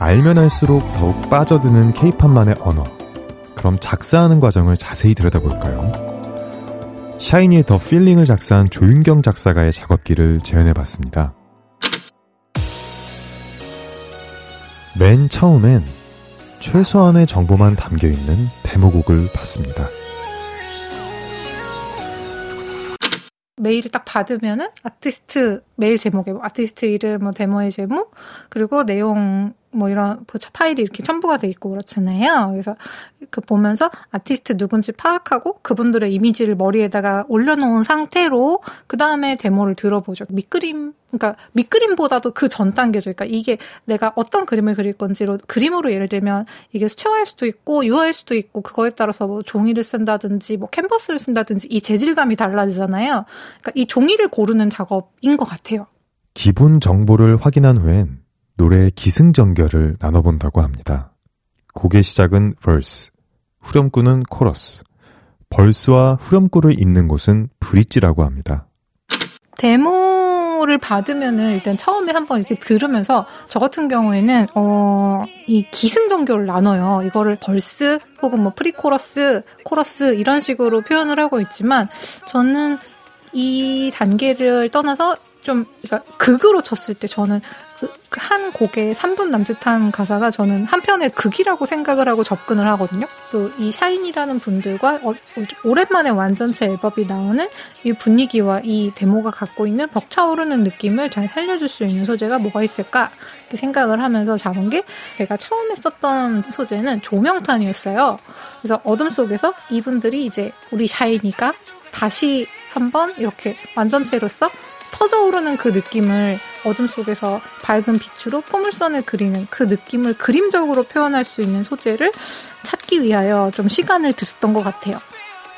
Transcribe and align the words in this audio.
알면 0.00 0.38
알수록 0.38 0.92
더욱 0.92 1.28
빠져드는 1.28 1.92
케이팝만의 1.92 2.54
언어. 2.60 2.84
그럼 3.56 3.78
작사하는 3.80 4.38
과정을 4.38 4.76
자세히 4.76 5.12
들여다볼까요? 5.12 5.90
샤이니의 7.18 7.64
The 7.64 7.78
Feeling을 7.78 8.24
작사한 8.24 8.70
조윤경 8.70 9.22
작사가의 9.22 9.72
작업기를 9.72 10.38
재현해봤습니다. 10.38 11.34
맨 15.00 15.28
처음엔 15.28 15.82
최소한의 16.60 17.26
정보만 17.26 17.74
담겨있는 17.74 18.36
데모곡을 18.62 19.30
봤습니다. 19.34 19.84
메일을 23.56 23.90
딱 23.90 24.04
받으면은 24.04 24.68
아티스트 24.84 25.62
메일 25.74 25.98
제목에 25.98 26.30
뭐 26.30 26.40
아티스트 26.44 26.86
이름, 26.86 27.18
뭐 27.18 27.32
데모의 27.32 27.72
제목, 27.72 28.14
그리고 28.48 28.84
내용 28.84 29.54
뭐 29.70 29.88
이런 29.88 30.24
파일이 30.52 30.82
이렇게 30.82 31.02
첨부가 31.02 31.36
돼 31.38 31.48
있고 31.48 31.70
그렇잖아요. 31.70 32.50
그래서 32.52 32.76
그 33.30 33.40
보면서 33.40 33.90
아티스트 34.10 34.56
누군지 34.56 34.92
파악하고 34.92 35.60
그분들의 35.62 36.12
이미지를 36.12 36.54
머리에다가 36.56 37.24
올려놓은 37.28 37.82
상태로 37.82 38.62
그 38.86 38.96
다음에 38.96 39.36
데모를 39.36 39.74
들어보죠. 39.74 40.24
밑그림, 40.30 40.94
그러니까 41.10 41.36
밑그림보다도 41.52 42.32
그 42.32 42.48
전 42.48 42.74
단계죠. 42.74 43.12
그러니까 43.12 43.24
이게 43.26 43.58
내가 43.84 44.12
어떤 44.16 44.46
그림을 44.46 44.74
그릴 44.74 44.94
건지로 44.94 45.38
그림으로 45.46 45.92
예를 45.92 46.08
들면 46.08 46.46
이게 46.72 46.88
수채화일 46.88 47.26
수도 47.26 47.46
있고 47.46 47.84
유화일 47.84 48.12
수도 48.12 48.34
있고 48.34 48.62
그거에 48.62 48.90
따라서 48.90 49.26
뭐 49.26 49.42
종이를 49.42 49.84
쓴다든지 49.84 50.56
뭐 50.56 50.68
캔버스를 50.68 51.18
쓴다든지 51.18 51.68
이 51.70 51.80
재질감이 51.80 52.36
달라지잖아요. 52.36 53.24
그러니까 53.60 53.72
이 53.74 53.86
종이를 53.86 54.28
고르는 54.28 54.70
작업인 54.70 55.36
것 55.36 55.44
같아요. 55.44 55.86
기본 56.34 56.80
정보를 56.80 57.36
확인한 57.36 57.76
후엔 57.76 58.20
노래의 58.58 58.90
기승전결을 58.90 59.96
나눠본다고 60.00 60.60
합니다. 60.60 61.12
곡의 61.74 62.02
시작은 62.02 62.56
verse, 62.62 63.10
후렴구는 63.60 64.24
chorus, 64.30 64.82
verse와 65.48 66.18
후렴구를 66.20 66.78
잇는 66.78 67.08
곳은 67.08 67.48
브릿지라고 67.60 68.24
합니다. 68.24 68.66
데모를 69.56 70.78
받으면은 70.78 71.52
일단 71.52 71.76
처음에 71.76 72.12
한번 72.12 72.38
이렇게 72.38 72.56
들으면서 72.56 73.26
저 73.48 73.60
같은 73.60 73.88
경우에는 73.88 74.46
어, 74.56 75.24
이 75.46 75.64
기승전결을 75.70 76.46
나눠요. 76.46 77.06
이거를 77.06 77.38
verse 77.40 77.98
혹은 78.20 78.42
뭐 78.42 78.52
pre-chorus, 78.54 79.42
코러스 79.64 80.14
이런 80.14 80.40
식으로 80.40 80.82
표현을 80.82 81.18
하고 81.20 81.40
있지만 81.40 81.88
저는 82.26 82.76
이 83.32 83.92
단계를 83.94 84.70
떠나서 84.70 85.16
좀 85.42 85.64
그러니까 85.82 86.12
극으로 86.18 86.60
쳤을 86.60 86.94
때 86.94 87.06
저는 87.06 87.40
그 87.40 87.67
한 88.10 88.52
곡의 88.52 88.94
3분 88.94 89.28
남짓한 89.28 89.92
가사가 89.92 90.30
저는 90.30 90.64
한편의 90.64 91.10
극이라고 91.10 91.66
생각을 91.66 92.08
하고 92.08 92.24
접근을 92.24 92.66
하거든요. 92.66 93.06
또 93.30 93.50
이 93.58 93.70
샤인이라는 93.70 94.40
분들과 94.40 95.00
어, 95.02 95.14
오랜만에 95.64 96.10
완전체 96.10 96.66
앨범이 96.66 97.06
나오는 97.06 97.46
이 97.84 97.92
분위기와 97.92 98.60
이 98.64 98.92
데모가 98.94 99.30
갖고 99.30 99.66
있는 99.66 99.88
벅차오르는 99.88 100.64
느낌을 100.64 101.10
잘 101.10 101.28
살려줄 101.28 101.68
수 101.68 101.84
있는 101.84 102.04
소재가 102.04 102.38
뭐가 102.38 102.62
있을까 102.62 103.10
이렇게 103.42 103.56
생각을 103.56 104.02
하면서 104.02 104.36
잡은 104.36 104.70
게 104.70 104.82
제가 105.16 105.36
처음에 105.36 105.74
썼던 105.74 106.50
소재는 106.52 107.02
조명탄이었어요. 107.02 108.18
그래서 108.60 108.80
어둠 108.84 109.10
속에서 109.10 109.54
이분들이 109.70 110.24
이제 110.24 110.52
우리 110.70 110.86
샤이니가 110.86 111.54
다시 111.90 112.46
한번 112.72 113.14
이렇게 113.18 113.56
완전체로서 113.74 114.50
터져오르는 114.90 115.56
그 115.56 115.68
느낌을 115.68 116.38
어둠 116.64 116.86
속에서 116.86 117.40
밝은 117.62 117.98
빛으로 117.98 118.40
포물선을 118.42 119.02
그리는 119.02 119.46
그 119.50 119.64
느낌을 119.64 120.18
그림적으로 120.18 120.84
표현할 120.84 121.24
수 121.24 121.42
있는 121.42 121.64
소재를 121.64 122.12
찾기 122.62 123.02
위하여 123.02 123.50
좀 123.54 123.68
시간을 123.68 124.12
들였던 124.14 124.52
것 124.52 124.62
같아요. 124.62 125.00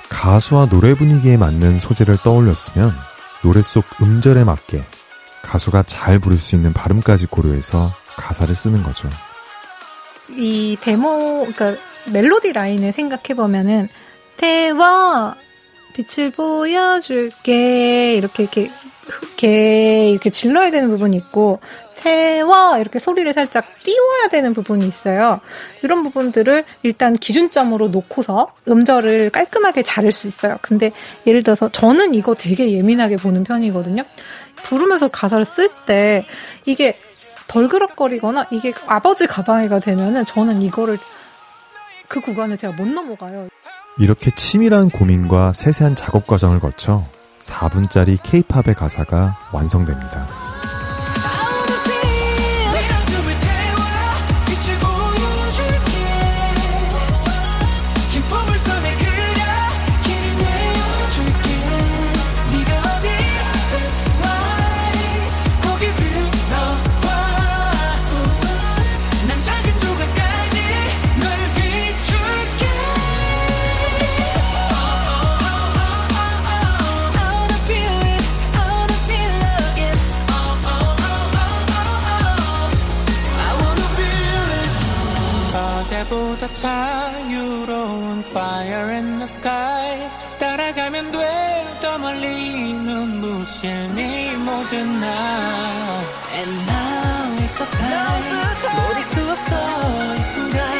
가수와 0.08 0.66
노래 0.66 0.94
분위기에 0.94 1.36
맞는 1.36 1.78
소재를 1.78 2.18
떠올렸으면 2.18 2.94
노래 3.42 3.62
속 3.62 3.84
음절에 4.02 4.44
맞게 4.44 4.84
가수가 5.42 5.84
잘 5.84 6.18
부를 6.18 6.36
수 6.36 6.56
있는 6.56 6.72
발음까지 6.72 7.26
고려해서 7.26 7.94
가사를 8.16 8.54
쓰는 8.54 8.82
거죠. 8.82 9.08
이 10.28 10.76
데모, 10.80 11.46
그러니까 11.48 11.80
멜로디 12.06 12.52
라인을 12.52 12.92
생각해 12.92 13.34
보면은 13.34 13.88
태워 14.36 15.34
빛을 15.94 16.30
보여줄게 16.30 18.14
이렇게 18.16 18.42
이렇게 18.44 18.70
이렇게 19.22 20.10
이렇게 20.10 20.30
질러야 20.30 20.70
되는 20.70 20.88
부분이 20.88 21.16
있고 21.16 21.60
태워 21.96 22.78
이렇게 22.78 22.98
소리를 22.98 23.30
살짝 23.32 23.66
띄워야 23.82 24.28
되는 24.30 24.52
부분이 24.52 24.86
있어요. 24.86 25.40
이런 25.82 26.02
부분들을 26.02 26.64
일단 26.82 27.12
기준점으로 27.12 27.88
놓고서 27.88 28.52
음절을 28.68 29.30
깔끔하게 29.30 29.82
자를 29.82 30.10
수 30.10 30.26
있어요. 30.26 30.56
근데 30.62 30.92
예를 31.26 31.42
들어서 31.42 31.68
저는 31.68 32.14
이거 32.14 32.34
되게 32.34 32.72
예민하게 32.72 33.16
보는 33.18 33.44
편이거든요. 33.44 34.02
부르면서 34.62 35.08
가사를 35.08 35.44
쓸 35.44 35.68
때 35.86 36.24
이게 36.64 36.98
덜그럭거리거나 37.48 38.46
이게 38.50 38.72
아버지 38.86 39.26
가방이가 39.26 39.80
되면은 39.80 40.24
저는 40.24 40.62
이거를 40.62 40.98
그 42.08 42.20
구간을 42.20 42.56
제가 42.56 42.72
못 42.74 42.88
넘어가요. 42.88 43.48
이렇게 43.98 44.30
치밀한 44.30 44.90
고민과 44.90 45.52
세세한 45.52 45.96
작업 45.96 46.26
과정을 46.26 46.60
거쳐 46.60 47.04
4분짜리 47.40 48.18
케이팝의 48.22 48.74
가사가 48.74 49.36
완성됩니다. 49.52 50.49
때보다 86.00 86.46
자유로운 86.52 88.20
Fire 88.20 88.90
in 88.92 89.18
the 89.18 89.24
sky. 89.24 90.10
따라가면 90.38 91.12
돼더 91.12 91.98
멀리 91.98 92.72
눈부실 92.72 93.94
네 93.94 94.34
모든 94.36 95.00
날. 95.00 95.10
And 96.36 96.70
now 96.70 97.42
is 97.42 97.58
the 97.58 97.70
time. 97.70 98.40
모를 98.76 99.02
수 99.02 99.30
없어 99.30 100.14
이 100.14 100.22
순간. 100.22 100.79